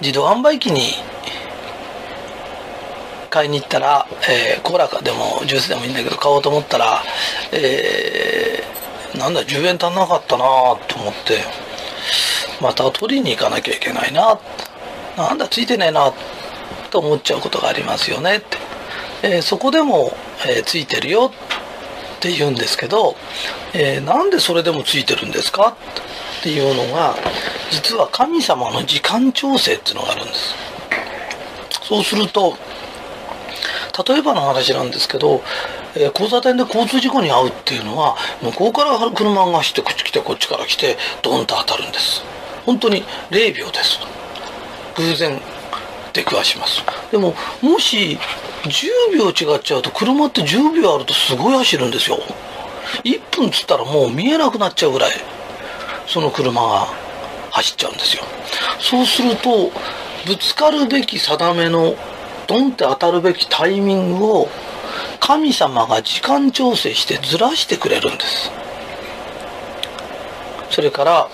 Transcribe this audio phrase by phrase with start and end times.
[0.00, 0.94] 自動販売機に
[3.30, 7.02] 買いに行ったら、えー、コーラかでもジュースでもいいんだけど買おうと思ったら、
[7.52, 10.44] えー、なんだ10円足んなかったな
[10.88, 11.66] と思って。
[12.60, 14.38] また取りに行かなきゃいけないな。
[15.16, 16.12] なんだついてねえな
[16.90, 18.46] と思っちゃうことがありますよねって、
[19.22, 20.12] えー、そこでも、
[20.46, 21.32] えー、ついてるよ
[22.16, 23.16] って言うんですけど、
[23.72, 25.76] えー、なんでそれでもついてるんですか
[26.40, 27.14] っていうのが
[27.70, 30.54] 実は神様の時間調整っていうのがあるんです。
[31.82, 32.56] そうすると
[34.06, 35.42] 例えばの話なんですけど、
[35.94, 42.22] えー、交差点で交通事故に遭うっていうのは向こうから車が走ってこっち来てこっちから来てドンと当たるんです。
[42.66, 44.00] 本当に0秒です。
[44.96, 45.40] 偶然
[46.12, 46.82] 出くわします。
[47.10, 48.18] でももし
[48.64, 52.18] 10秒違っちゃうと車って10秒あるとすごい走るんですよ。
[53.04, 55.12] 1分つったらもう見えなくなっちゃうぐらい
[56.06, 57.05] その車が。
[57.56, 58.22] 走っちゃうんですよ。
[58.78, 59.70] そうすると
[60.26, 61.96] ぶつかるべき定めの
[62.46, 64.48] ドンって当たるべきタイミングを
[65.20, 68.50] 神様が時間調整してずらしてくれるんです。
[70.70, 71.28] それから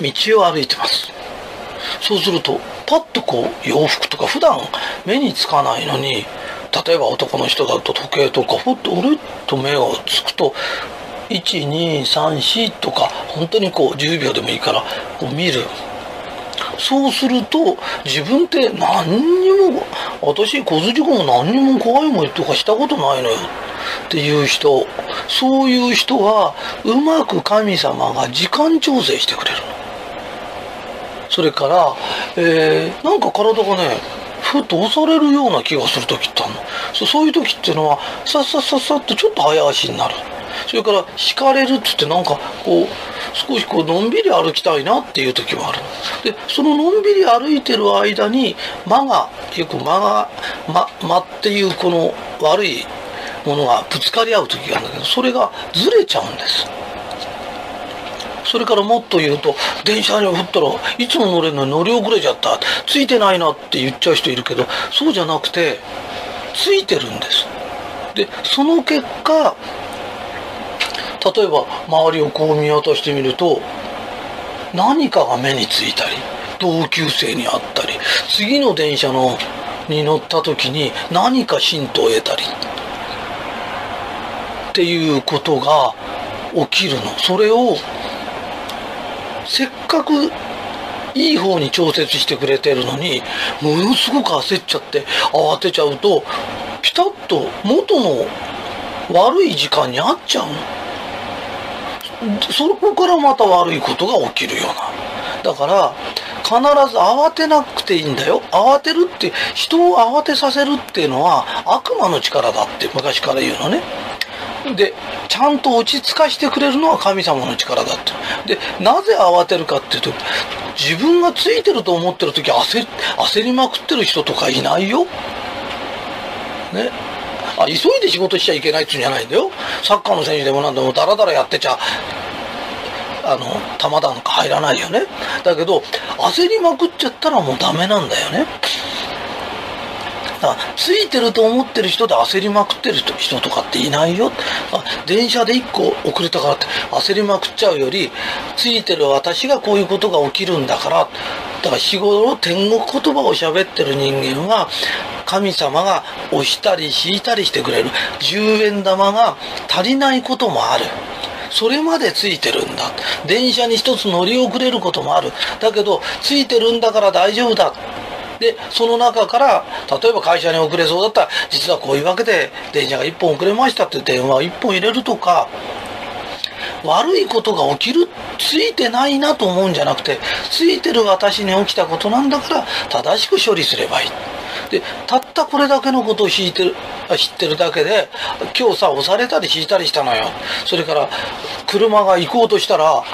[0.00, 1.12] 道を歩いてます。
[2.00, 4.58] そうするとパッとこう洋服とか普段
[5.06, 6.26] 目につかないのに
[6.86, 9.16] 例えば男の人だと時計とかふっと俺
[9.46, 10.54] と目がつくと
[11.40, 14.82] 1234とか本当にこう10秒でもいいから
[15.18, 15.62] こう見る。
[16.78, 19.82] そうすると自分って何にも
[20.20, 23.36] 私交通事故も何にも怖い思いとかしたことないのよ。
[24.06, 24.86] っていう人。
[25.28, 29.62] そういう人はうまく神様が時間調整してくれるの。
[31.30, 31.96] それから、
[32.36, 33.96] えー、なんか体がね
[34.42, 36.60] ふっと押されるような気がする時ってあるの。
[37.06, 40.14] そういう時っていうのはさっさっさっさっとちょっと早足になる。
[40.66, 42.86] それから引かれるっつってなんかこう
[43.34, 45.78] 少しこうのんびり歩きたいなっていう時もある
[46.24, 50.30] でそののんびり歩いてる間に間がよく間が
[50.68, 52.84] 間間っていうこの悪い
[53.46, 56.66] ものがぶつかり合う時があるんだけどそれがずれちゃうんです。
[58.44, 60.68] それからもっと言うと電車に振ったら
[60.98, 62.58] いつも乗れるのに乗り遅れちゃった。
[62.86, 65.78] ついてないなって言っちゃう人いるけどそうじゃなくて
[66.54, 67.46] ついてるんです。
[68.14, 69.56] でその結果
[71.24, 73.60] 例えば周りをこう見渡してみると
[74.74, 76.16] 何かが目についたり
[76.58, 77.92] 同級生に会ったり
[78.28, 79.38] 次の電車の
[79.88, 82.42] に乗った時に何かヒントを得たり
[84.70, 85.94] っていうことが
[86.54, 87.76] 起きるのそれを
[89.44, 90.12] せっかく
[91.14, 93.22] いい方に調節してくれてるのに
[93.60, 96.22] ものすごく焦っちゃって慌てちゃうと
[96.80, 98.26] ピタッと元の
[99.10, 100.81] 悪い時間に合っちゃうの。
[102.50, 104.74] そこからまた悪いことが起きるような。
[105.42, 105.92] だから
[106.44, 106.54] 必
[106.90, 108.42] ず慌てなくていいんだよ。
[108.50, 113.82] 慌てるって、人を慌てさせるっていうのは悪魔の力だって昔から言うのね。
[114.76, 114.94] で、
[115.28, 117.98] ちゃんと落ち着かしてくれるのは神様の力だっ
[118.46, 118.54] て。
[118.54, 120.12] で、なぜ慌てるかっていうと、
[120.76, 125.04] 自分がついてると思ってる時焦焦りまくってる人とかいないよ。
[126.72, 126.90] ね。
[127.58, 129.50] あ、急いで仕事しちゃいけないっていうんじゃないんだよ。
[129.82, 131.78] サッカーの選手でもなんでもダラダラやってちゃ、
[133.24, 133.46] あの、
[133.78, 135.06] 球なんか入らないよね。
[135.44, 135.82] だけど、
[136.18, 138.46] 焦りまくっちゃったらもうダメなんだよね。
[140.42, 144.32] だからついてると思ってる人で焦りまくってる人とかっていないよ
[145.06, 148.10] 電車で1個遅れたからって焦りまくっちゃうより
[148.56, 154.68] ついてる私がこういうことが起きるんだからだから日頃天国言葉を喋ってる人間は
[155.32, 157.88] 神様が押したり引いたりしてくれる。
[158.20, 160.84] 10円玉が足りないこともある。
[161.50, 162.92] それまでついてるんだ。
[163.26, 165.32] 電車に一つ乗り遅れることもある。
[165.58, 167.72] だけどついてるんだから大丈夫だ。
[168.40, 169.64] でその中から
[170.02, 175.48] 例えば会社に遅れそうだったら実はこういうわけで電車が1本遅れましたって電話を1本入れるとか
[176.84, 178.06] 悪いことが起きる。
[178.38, 180.18] ついてないなと思うんじゃなくて
[180.50, 184.08] ついてる私に起きたことなんだから正しく処理すればいい。
[184.72, 186.74] でたったこれだけのことを知ってる
[187.16, 188.08] 知ってるだけで
[188.58, 190.24] 今日さ押されたり引いたりしたのよ。
[190.64, 191.08] それから
[191.66, 193.04] 車が行こうとしたら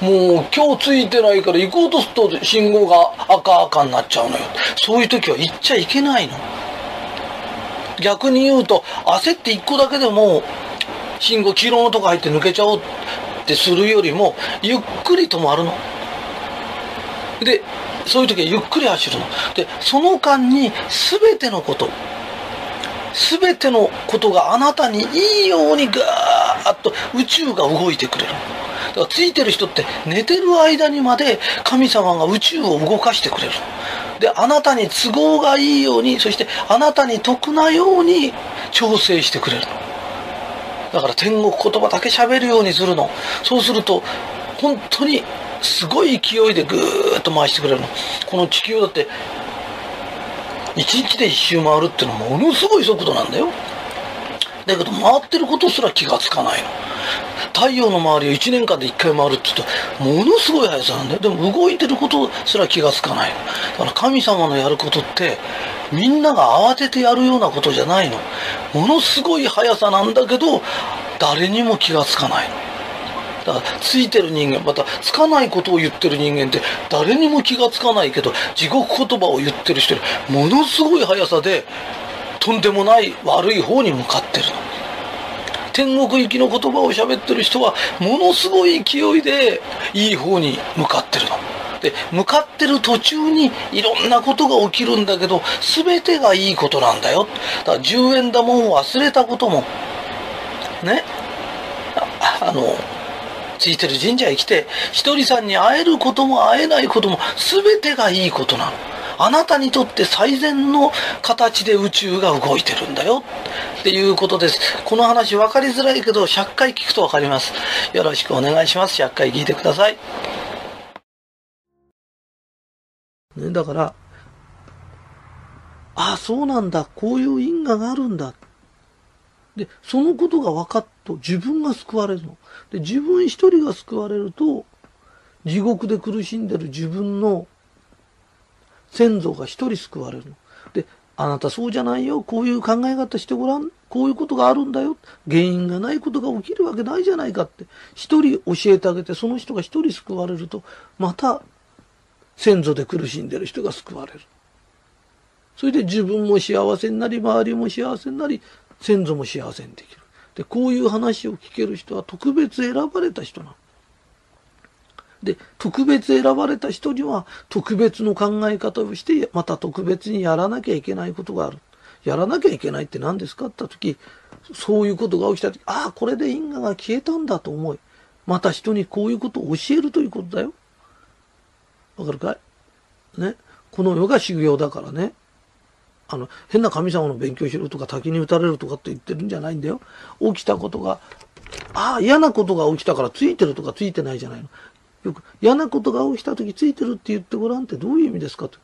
[0.00, 4.44] もう今日ついてないから行こうとすると信号が赤赤になっちゃうのよ。
[4.76, 6.34] そういう時は行っちゃいけないの。
[8.00, 10.44] 逆に言うと焦って1個だけでも
[11.18, 12.82] 信号黄色のとこ入って抜けちゃおうっ
[13.44, 15.74] てするよりもゆっくり止まるの。
[17.40, 17.62] で
[18.08, 19.26] そういう時はゆっくり走るの。
[19.54, 20.72] でその間に
[21.10, 21.88] 全てのこと
[23.40, 28.32] 全てのことがあなたにいいようにガーッと宇宙が動いてくれる。
[28.88, 33.52] だからついてる人って寝てる間にまで神様が宇宙を動かしてくれる。
[34.20, 38.32] であなたに都合がいいようにそしてあなたに得なように
[38.72, 39.66] 調整してくれる。
[39.66, 39.88] の
[40.92, 43.10] だから天国言葉だけ喋るようにするの。
[43.42, 44.02] そうすると
[44.60, 45.22] 本当に
[45.62, 47.88] すごい勢いでぐーっと回してくれるの。
[48.26, 49.06] この地球だって
[50.76, 53.48] 1日で1周回るっていうのはものすごい速度なんだよ。
[54.66, 56.68] だけど回ってることすら気がつかないの。
[57.54, 59.68] 太陽の周りを1年間で1回回るって言う
[59.98, 61.20] とものすごい速さなんだよ。
[61.20, 63.36] でも動いてることすら気がつかないの。
[63.36, 63.44] だ
[63.78, 65.38] から神様のやることって
[65.90, 68.18] みんなが慌ててやるようなことじゃないの。
[68.74, 70.62] ものすごい速さなんだけど
[71.18, 72.67] 誰にも気がつかないの。
[73.48, 76.60] だからついてる人間またつかないことを言ってる人間って
[76.90, 81.64] 誰にも気がつかないけど地獄言葉を言ってる人にものすごい速さで
[82.40, 84.52] とんでもない悪い方に向かってるの。
[85.72, 89.62] 天国行きの言葉を喋ってる人はものすごい勢いで
[89.94, 91.36] いい方に向かってるの。
[91.80, 95.40] で向かってる途中にいろんなことが起きるんだけど
[95.84, 97.28] 全てがいいことなんだよ。
[97.64, 99.64] だから10円玉を忘れたことも
[100.82, 101.04] ね。
[102.40, 102.76] あの
[103.58, 108.72] ついてる神社へ来てひとりさんに会えることも会えないことも全てがいいことなの
[109.20, 113.24] あなたにとって最善の形で宇宙が動いてるんだよ
[113.80, 114.60] っていうことです。
[114.84, 117.52] この話分かりづらいけど、100回聞くと分かります。
[117.92, 119.02] よろしくお願いします。
[119.02, 119.98] 100回聞いてください。
[123.36, 123.94] ね、だから、
[125.96, 126.88] ああ、そうなんだ。
[126.94, 128.34] こういう因果があるんだ。
[129.58, 132.36] で、そのことが分かっと自分が救われるの。
[132.70, 134.64] で、自分一人が救われると、
[135.44, 137.46] 地獄で苦しんでる自分の
[138.90, 140.36] 先祖が一人救われるの。
[140.72, 142.22] で、あなたそうじゃないよ。
[142.22, 143.70] こういう考え方してごらん。
[143.88, 144.96] こういうことがあるんだよ。
[145.28, 147.66] 原因がないことが起きるわけないじゃないかって。
[147.94, 150.62] 一人教えてあげて、その人が一人救われると、
[150.98, 151.42] また
[152.36, 154.20] 先祖で苦しんでる人が救われる。
[155.56, 158.40] それで自分も幸せになり、周りも幸せになり、
[158.80, 160.00] 先祖も幸せにできる。
[160.34, 163.56] で、こういう話を聞ける人は特別選ばれた人なの。
[165.22, 171.58] で、特別選ばれた人には特別の考え方をして、また特別にやらなきゃいけないことがある。
[172.04, 173.96] やらなきゃいけないって何ですかって言った時、
[174.54, 177.78] そういうことが起きた時、ああ、これで因果が消えたんだと思い、
[178.26, 180.54] また人にこういうことを教えるということだよ。
[181.96, 182.38] わかるか
[183.18, 183.20] い？
[183.20, 183.34] ね？
[183.72, 185.12] この世が修行だからね。
[186.08, 189.80] あの、変な神様の勉強しろとか滝に打たれるとかって言ってるんじゃないんだよ。
[190.20, 191.00] 起きたことが、
[191.74, 194.48] ああ、嫌なことが起きたからついてるとかついてないじゃないの。
[195.04, 198.58] よく嫌なことが起きた時ついてるって言ってごらんってどういう意味ですかと。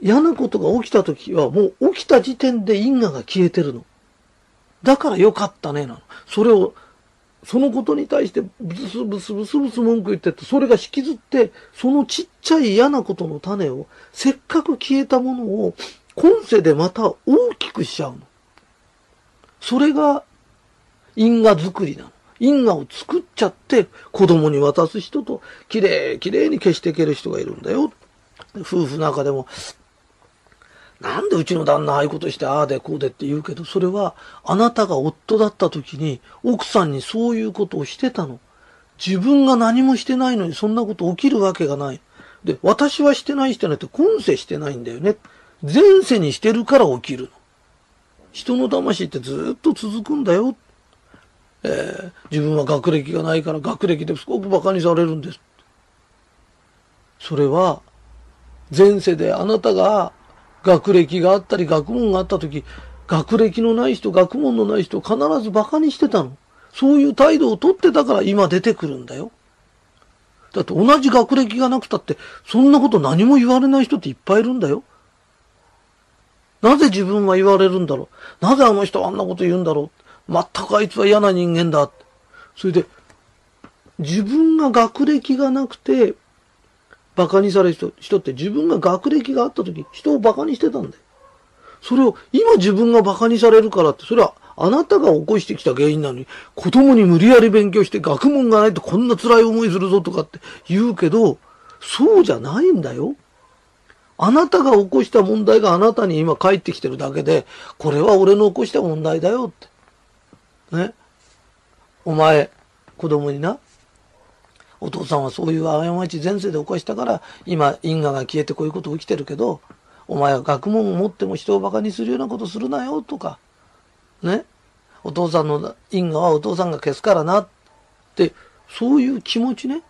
[0.00, 3.84] 嫌なことが起きた時はもう起きた時点で因果が消えてるの。
[4.82, 6.00] だからよかったねなの。
[6.26, 6.74] それを、
[7.44, 15.74] そのことに対してブスブスブスブス文句言ってって、それが引きずって、そのちっちゃい嫌なことの種を、せっかく消えたものを、
[16.14, 18.18] 今世でまた大きくしちゃうの。
[19.60, 20.24] それが
[21.16, 22.12] 因果作りなの。
[22.40, 27.92] 因果を作っちゃって子供に渡す人と、きれいきれいに消していける人がいるんだよ。
[28.56, 29.46] 夫婦の中でも、
[31.00, 34.14] なんでうちの旦那ああいうことしてああでこうでって言うけど、それは
[34.44, 38.40] あなたが夫だった時に奥さんにそういうことをしてたの。
[39.04, 42.00] 自分が何もしてないのにそんなこと起きるわけがない。
[42.42, 45.16] で、私はしてないしてないって今世してないんだよね。
[45.62, 47.28] 前世にしてるから起きるの。
[48.32, 50.56] 人の魂ってずっと続くんだよ。
[51.62, 55.40] えー、自分は学歴がないから学歴ですごく馬鹿にされるんです。
[57.20, 57.82] それは、
[58.76, 60.12] 前世であなたが
[60.62, 62.64] 学歴があったり学問があった時、
[63.06, 66.36] 学歴のない人、学問のない人必ず馬鹿にしてたの。
[66.72, 69.30] そういう態度をとってたから今出てくるんだよ。
[70.52, 74.82] だって同じ学歴がなくたって、そんなこと何も言われない人っていっぱいいるんだよ。
[76.62, 78.08] なぜ自分は言われるんだろ
[78.42, 79.92] うなぜあの人はあんなこと言うんだろ
[80.28, 81.90] う全くあいつは嫌な人間だ。
[82.56, 82.86] それで、
[83.98, 86.14] 自分が学歴がなくて、
[87.18, 91.02] 馬鹿にされる人人って自分が学歴があった時、人を馬鹿にしてたんだよ。
[91.82, 101.38] それを今自分が馬鹿にされるからって、それはあなたが起こしてきた原因なのに、子供に無理やり勉強して学問がないとこんな辛い思いするぞとかって言うけど、
[101.80, 103.14] そうじゃないんだよ。
[104.16, 107.46] あなたが起こした問題があなたに今返ってきてるだけで、
[107.78, 109.52] これは俺の起こした問題だよっ
[110.70, 110.76] て。
[110.76, 110.94] ね？
[112.04, 112.50] お前、
[112.96, 113.58] 子供にな、
[114.80, 119.60] お父さんはそういう過ち前世で起こしたから、今因果が消えてこういうこと起きてるけど、
[120.06, 123.38] お前は学問を持っても人を馬鹿にするようなことするなよとか、
[124.22, 124.44] ね？
[125.04, 127.48] お父さんの因果はお父さんが消すからなっ
[128.14, 128.32] て
[128.68, 129.82] そういう気持ちね。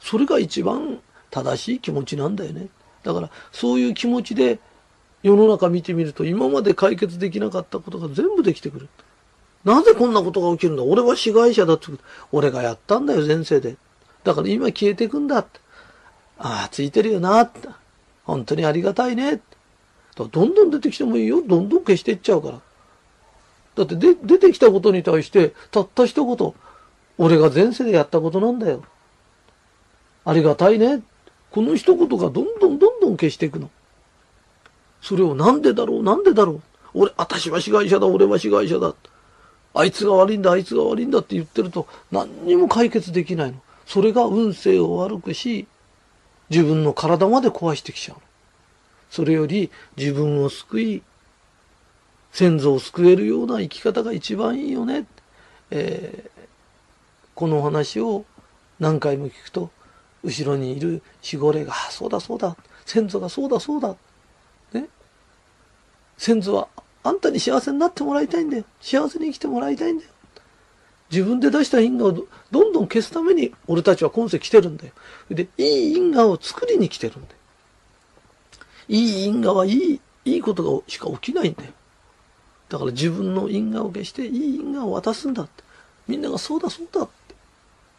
[0.00, 2.68] それが一番正しい気持ちなんだよね。
[3.02, 4.58] だから、そういう気持ちで
[5.22, 8.88] 世の中見てみると、今まで解決できなかったことが全部できてくる。
[9.64, 10.82] なぜこんなことが起きるんだ？
[10.82, 11.86] 俺は被害者だって。
[12.32, 13.76] 俺がやったんだよ、前世で。
[14.24, 15.60] だから今消えていくんだって。
[16.38, 17.68] ああ、ついてるよなって。
[18.24, 19.42] 本当にありがたいねって。
[20.16, 21.42] どんどん出てきてもいいよ。
[21.42, 22.60] どんどん消していっちゃうから。
[23.74, 26.54] だってで出てきたことに対して、たった一言、
[27.18, 28.84] 俺が前世でやったことなんだよ。
[30.24, 31.02] ありがたいね。
[31.50, 33.70] この一言がどんどんどんどん消していくの。
[35.00, 36.02] それをなんでだろう？
[36.02, 36.62] なんでだろう？
[36.94, 38.94] 俺、私は被害者だ、俺は被害者だ。
[39.74, 43.58] あいつが悪いんだ、あいつが悪いんだって言ってると何にも解決できないの。
[43.86, 45.66] それが運勢を悪くし、
[46.50, 48.22] 自分の体まで壊してきちゃうの。
[49.10, 51.02] それより自分を救い、
[52.32, 55.06] 先祖を救えるような生き方が一番いいよね。
[55.70, 56.40] えー、
[57.34, 58.24] このお話を
[58.78, 59.70] 何回も聞くと、
[60.22, 63.96] 後ろにいる守護霊が、そうだそうだ、先祖がそうだそうだ。
[64.72, 64.88] ね。
[66.18, 66.68] 先祖は
[67.04, 68.64] あんたに幸せになってもらいたいんだよ。
[68.80, 70.10] 幸せに生きてもらいたいんだよ。
[71.10, 72.12] 自分で出した因果を
[72.50, 74.92] どんどん消すために俺たちは今世来てるんだよ。
[75.30, 77.36] で、いい因果を作りに来てるんだよ。
[78.88, 81.70] いい因果はいい、いいことがしか起きないんだよ。
[82.68, 85.62] だから自分の因果を消していい因果を渡すんだって。
[86.08, 87.08] みんながそうだそうだっ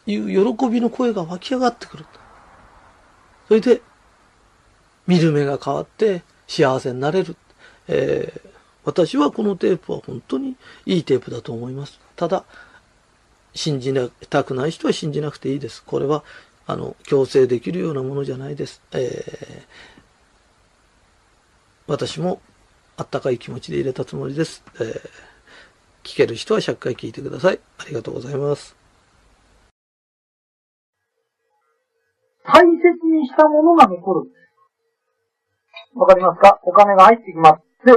[0.05, 2.05] ていう喜びの声が湧き上がってくる。
[3.47, 3.81] それで、
[5.05, 7.35] 見る目が変わって幸せになれる。
[7.87, 8.52] えー、
[8.85, 11.99] 私はこのテープは本当にいいテープだと思います。
[12.15, 12.43] ただ、
[13.53, 13.93] 信じ
[14.29, 15.83] たくない人は信じなくていいです。
[15.83, 16.23] これは、
[16.65, 18.81] あの、強制できるようなものじゃないです。
[18.91, 19.63] えー、
[21.87, 22.41] 私も
[22.97, 24.63] あったかい気持ちで入れたつもりです。
[24.79, 25.09] えー、
[26.03, 27.59] 聞ける人は100回聞いてください。
[27.77, 28.75] ありがとうございます。
[32.45, 32.65] 大切
[33.07, 34.31] にしたものが残る。
[35.95, 36.59] わかりますか？
[36.63, 37.85] お金が入ってきます。
[37.85, 37.93] で、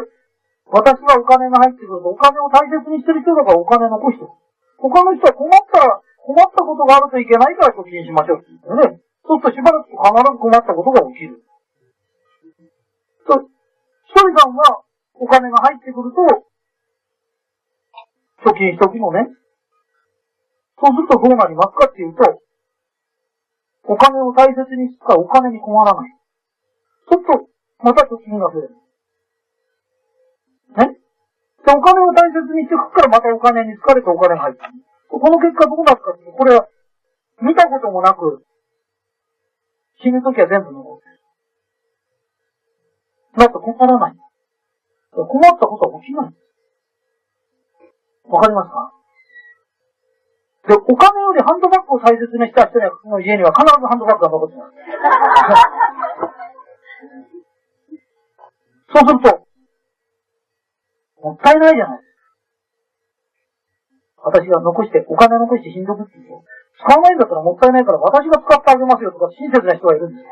[0.67, 4.31] 私はお金が入ってくると、お金を大切にしてる人だからお金残してる。
[4.79, 8.99] 他の人は困ったら、困ったことがあるといけないから貯金しましょうって言ってね。
[9.23, 11.43] そうするとしばらく必ず困ったことが起きる。
[13.31, 13.47] と、
[14.11, 14.83] ひとりさんは
[15.15, 16.23] お金が入ってくると、
[18.51, 19.31] 貯金しとくのね。
[20.83, 22.43] そうするとどうなりますかっていうと、
[23.87, 26.11] お金を大切にしたらお金に困らない。
[27.11, 27.49] そうすると、
[27.83, 28.75] また貯金が増える。
[30.75, 30.99] ね
[31.65, 34.63] で、お金を大切にしていくからまたお金に疲れてお金が入って
[35.09, 36.69] この結果どうなるかって、これは
[37.41, 38.45] 見たこともなく、
[40.03, 41.21] 死ぬときは全部残ってる。
[43.39, 44.17] だって困らない。
[45.13, 46.35] 困ったことは起きない。
[48.29, 48.93] わかりますか？
[50.69, 54.73] で、お金よりハンドバッグを大切にした人の家には必ずハンドバッグが残ってます。
[58.99, 59.46] そうすると、
[61.23, 62.01] もったいないじゃない。
[64.23, 66.45] 私が残して、お金残して死んどくって言うと、
[66.79, 70.31] 使わないんだったらもったいないから私が使ってあげますよとか親切な人がいるんですよ。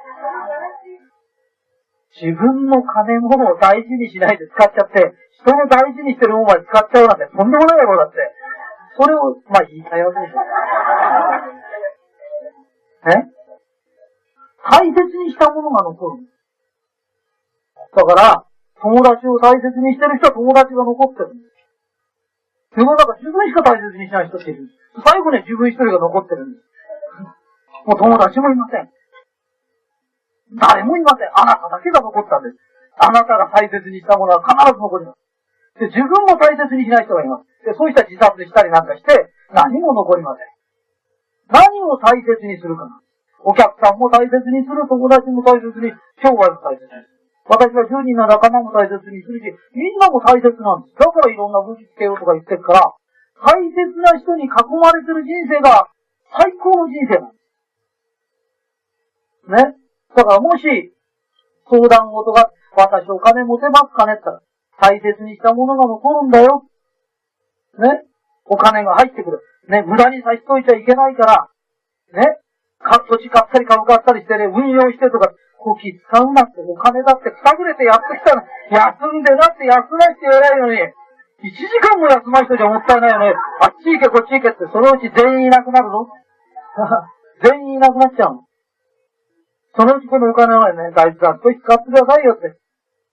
[2.22, 8.18] 自分の金物を大事にしないで使っちゃって、人の大事にしてるものまで使っちゃうなんてとんでもないだろうだって。
[8.96, 10.38] それを、まあ言いたいわけでしょ。
[13.10, 13.26] え？
[14.62, 16.22] 大切にしたものが残る。
[17.94, 18.46] だから、
[18.82, 21.54] 友達を大切にしてる人は友達が残ってるんです。
[22.76, 24.68] 世の中自分しか大切にしない人っている。
[25.06, 26.64] 最後に自分一人が残ってるんです。
[27.86, 28.90] もう友達もいません。
[30.58, 31.30] 誰もいません。
[31.34, 32.58] あなただけが残ったんです。
[32.98, 35.18] あなたが大切にしたものは必ず残ります。
[35.78, 37.46] で、自分も大切にしない人がいます。
[37.66, 40.46] で、そういう人は自殺したりなんかして、何も残りません。
[41.50, 43.00] 何を大切にするかな。
[43.42, 47.23] お客さんも大切にする、友達も大切に、生涯も大切にする。
[47.44, 50.96] 私は10人の仲間も大切にするし、みんなも大切なんです。
[50.96, 52.92] だからいろんな武器つけようとか言ってるから、
[53.44, 54.48] 大切な人に囲
[54.80, 55.88] まれてる人生が
[56.32, 57.44] 最高の人生なんです。
[59.52, 59.76] ね。
[60.16, 60.64] だからもし、
[61.68, 64.40] 相談事が、私お金持てますかねって言っ
[64.80, 66.64] たら、大切にしたものが残るんだよ。
[67.78, 68.02] ね。
[68.46, 69.40] お金が入ってくる。
[69.68, 71.48] ね、無駄に差しといちゃいけないから、
[72.12, 72.38] ね。
[72.80, 75.32] か、土地買ったり株買ったりしてね、運用してとか、
[75.64, 78.44] こき使うなって、お金だってくたぐれてやってきたの。
[78.68, 83.32] 休んでなって休まして偉いのに、1時間も休ましとじゃもったいないよね。
[83.64, 86.08] あっち行けこっち行けって、そのうち全員いなくなるぞ。
[87.42, 88.44] 全員いなくなっちゃうの。
[89.76, 91.40] そのうちこのお金はね、大事だ。
[91.42, 92.60] 少し使ってくださいよって。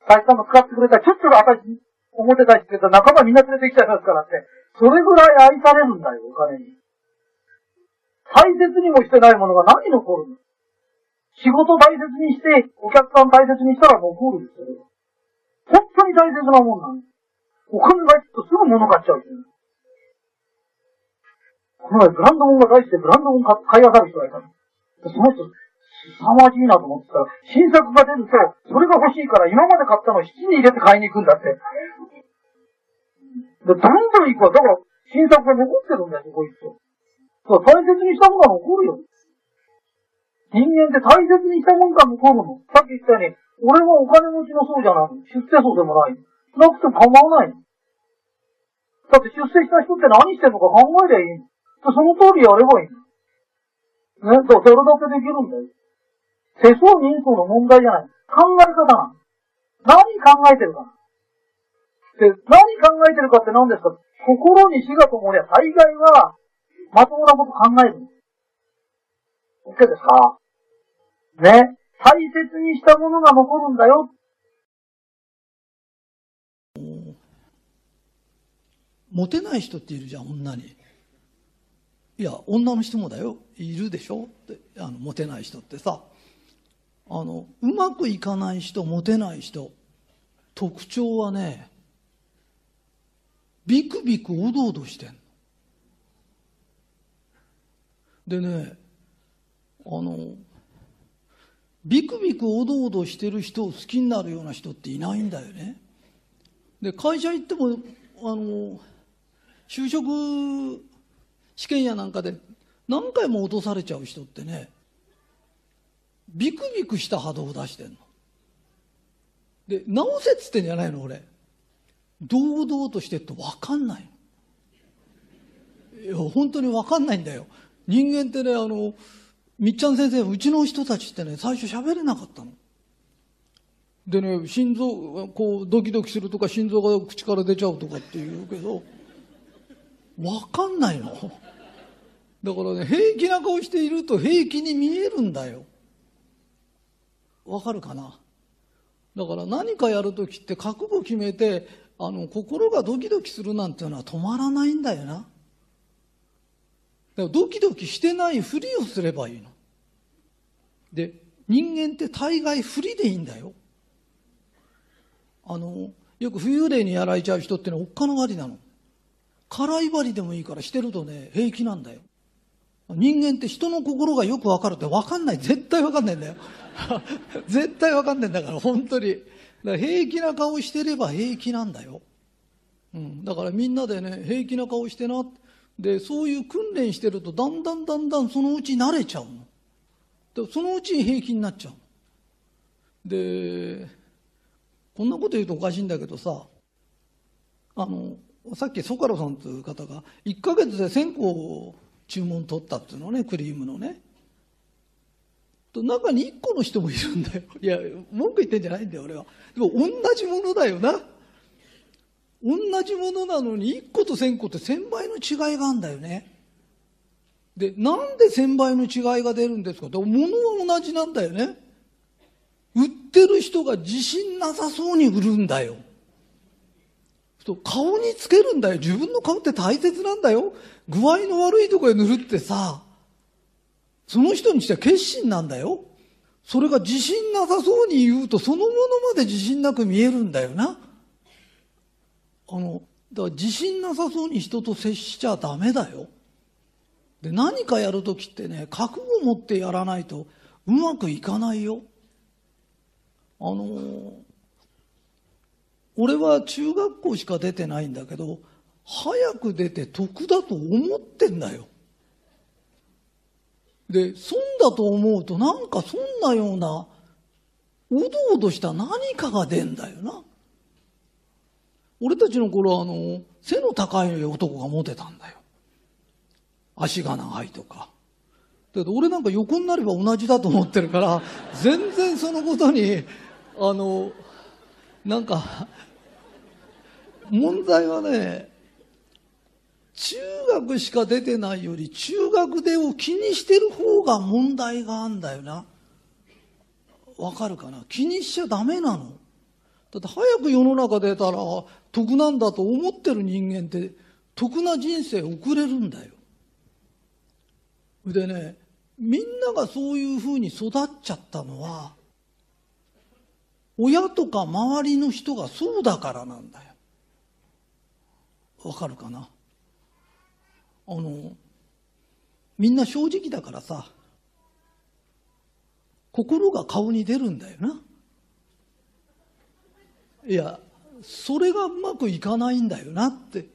[0.08, 1.64] 大さんも使ってくれたら、ちょっと私、
[2.12, 4.46] 表たちってたら仲間みんな連れてきちゃいますからって。
[4.78, 6.76] それぐらい愛されるんだよ、お金に。
[8.34, 10.36] 大切にもしてないものが何残るの？
[11.40, 14.88] 仕事大切にして、お客さん大切にしたら残るですよ。
[15.72, 17.02] 本当に大切なもんなの。
[17.72, 19.28] お金がいくとすぐ物買っちゃうし。
[21.80, 24.44] この前ブランド物が大好きでブランド物買い上がる人がいた。
[25.08, 25.50] その人、
[26.20, 31.58] 凄まじいなと思ってたら、新作が出ると、それが欲しいから今まで買ったのを七に入れて買いに行くんだって。
[33.66, 33.90] で、どんど
[34.26, 34.52] ん行くわ。
[34.52, 34.78] だから、
[35.14, 36.80] 新作が残ってるんだよ、そこ行くと。
[37.66, 39.00] 大切にしたものが残るよ。
[40.52, 42.60] 人間って大切にしたものが残るの。
[42.76, 45.16] さっき言ったように、俺はお金持ちの層じゃない。
[45.32, 46.18] 出世層でもない。
[46.60, 47.54] なくても構わない。
[47.56, 51.44] だって出世した人って何してんのか考えりゃいい。
[51.84, 52.90] その通りやればいい。
[52.90, 55.64] ね、そう、それだけできるんだよ。
[56.64, 58.10] 世相人相の問題じゃない。
[58.28, 59.22] 考え方なの。
[59.88, 60.94] 何考えてるか。
[62.20, 62.36] で、何
[62.84, 66.36] 考えてるかって何ですか心に死が灯りゃ大概は、
[66.94, 67.98] まともなこと考える。
[69.66, 70.38] OK ですか？
[71.40, 71.78] ね。
[72.04, 74.10] 大切にしたものが残るんだよ。
[79.12, 80.76] モテない人っているじゃん、女に。
[82.18, 83.38] いや、女の人もだよ。
[83.58, 84.24] いるでしょ？
[84.24, 86.02] って、あの、モテない人ってさ。
[87.10, 89.72] あの、うまくいかない人、モテない人。
[90.56, 91.70] 特徴はね、
[93.66, 95.16] ビクビクおどおどしてんの。
[98.28, 98.78] でね、
[99.86, 100.36] あの、
[101.86, 105.78] ビクビクおどおどしてる人を好きになるような人っていないんだよね。
[106.82, 107.80] で、会社行っても、
[108.24, 108.80] あの、
[109.68, 110.84] 就職
[111.56, 112.36] 試験やなんかで
[112.88, 114.70] 何回も落とされちゃう人ってね、
[116.30, 117.96] ビクビクした波動を出してんの。
[119.68, 121.24] で、直せっつってんじゃないの、俺。
[122.22, 124.08] 堂々としてって分かんない
[125.96, 126.02] の。
[126.04, 127.48] いや、本当に分かんないんだよ。
[127.88, 128.94] 人間ってね、あの、
[129.62, 132.52] みっちゃん先生、うちの人たちってね、最初喋れなかったの。
[134.08, 138.82] でね、心臓、こう、ドキドキするとか、心臓が口から出ちゃうとかって言うけど、
[140.20, 141.12] わかんないの。
[142.44, 145.64] だからね、平気な顔していると平気に見えるんだよ。
[147.46, 148.18] わかるかな？
[149.16, 151.68] だから何かやるときって覚悟決めて、
[152.00, 155.14] あの、心がドキドキするなんていうのは止まらないんだよな。
[155.14, 155.28] だか
[157.18, 159.51] らドキドキしてないふりをすればいいの。
[160.94, 161.14] で、
[161.48, 163.54] 人間って大概不利でいいんだよ。
[165.46, 168.58] あの、よく冬霊にやられちゃう人ってのはおっかの狩りなの。
[169.50, 172.00] 辛い針でもいいからしてるとね、平気なんだよ。
[172.90, 175.38] 人間って人の心がよくわかるってわかんない。
[175.38, 176.36] 絶対わかんないんだよ。
[177.48, 179.10] 絶対わかんないんだから、本当に。
[179.12, 179.24] だか
[179.64, 182.02] ら平気な顔してれば平気なんだよ。
[182.94, 183.26] うん。
[183.26, 185.26] だからみんなでね、平気な顔してな。
[185.80, 189.48] で、そういう訓練してると、だんだんだんだんそのうち慣れちゃうの。
[190.34, 191.74] でそのうちに平気になっちゃう。
[193.06, 193.88] で
[194.94, 196.44] こんなこと言うとおかしいんだけどさ
[197.76, 198.16] あの
[198.56, 201.76] さっきソカロさんという方が1ヶ月で1000個
[202.08, 204.02] 注文取ったっていうのねクリームのね。
[205.74, 207.44] と中に1個の人もいるんだよ。
[207.62, 207.78] いや
[208.12, 209.26] 文句言ってんじゃないんだよ俺は。
[209.56, 211.00] でも同じものだよな。
[212.44, 216.41] 同じものなのに1個と1000個って1000倍の違いがあるんだよね。
[217.62, 219.88] で、なんで1000倍の違いが出るんですか？
[219.88, 221.60] って、物は同じなんだよね。
[222.74, 225.76] 売ってる人が自信なさそうに売るんだよ。
[227.64, 228.80] 顔につけるんだよ。
[228.80, 230.54] 自分の顔って大切なんだよ。
[230.90, 232.82] 具合の悪いとこへ塗るってさ、
[234.08, 235.84] その人にしては決心なんだよ。
[236.44, 238.72] それが自信なさそうに言うと、そのもの
[239.14, 240.80] まで自信なく見えるんだよな。
[242.50, 242.82] あの、
[243.14, 246.08] だから自信なさそうに人と接しちゃダメだよ。
[247.22, 250.28] で何かやるときってね覚悟を持ってやらないと
[250.66, 251.82] うまくいかないよ。
[253.40, 254.12] あのー、
[255.98, 258.40] 俺は中学校しか出てないんだけど
[258.86, 261.68] 早く出て得だと思ってんだよ。
[263.90, 266.88] で損だと思うとなんかそんなような
[267.92, 270.24] おどおどした何かが出んだよな。
[272.00, 275.41] 俺たちの頃はあの背の高い男がモテたんだよ。
[276.82, 277.90] 足が長いとか。
[278.74, 281.22] だけど俺なんか横になれば同じだと思ってるから、
[281.62, 283.04] 全然そのことに、
[283.58, 284.12] あの、
[285.06, 285.68] なんか、
[287.30, 288.50] 問題はね、
[289.94, 290.16] 中
[290.54, 295.66] 学しか出てないより中学出を気にしてる方が問題があんだよな。
[297.18, 297.84] わかるかな？
[297.88, 299.12] 気にしちゃダメなの。
[299.92, 301.38] だって早く世の中出たら
[301.92, 303.92] 得なんだと思ってる人間って
[304.34, 306.12] 得な人生送れるんだよ。
[308.06, 308.58] でね、
[308.98, 311.94] みんながそういうふうに育っちゃったのは、
[313.78, 316.66] 親とか周りの人がそうだからなんだよ。
[318.64, 319.28] わかるかな？
[320.88, 321.32] あの、
[322.58, 323.88] みんな正直だからさ、
[326.12, 327.80] 心が顔に出るんだよな。
[330.28, 330.60] いや、
[331.02, 333.46] それがうまくいかないんだよなって。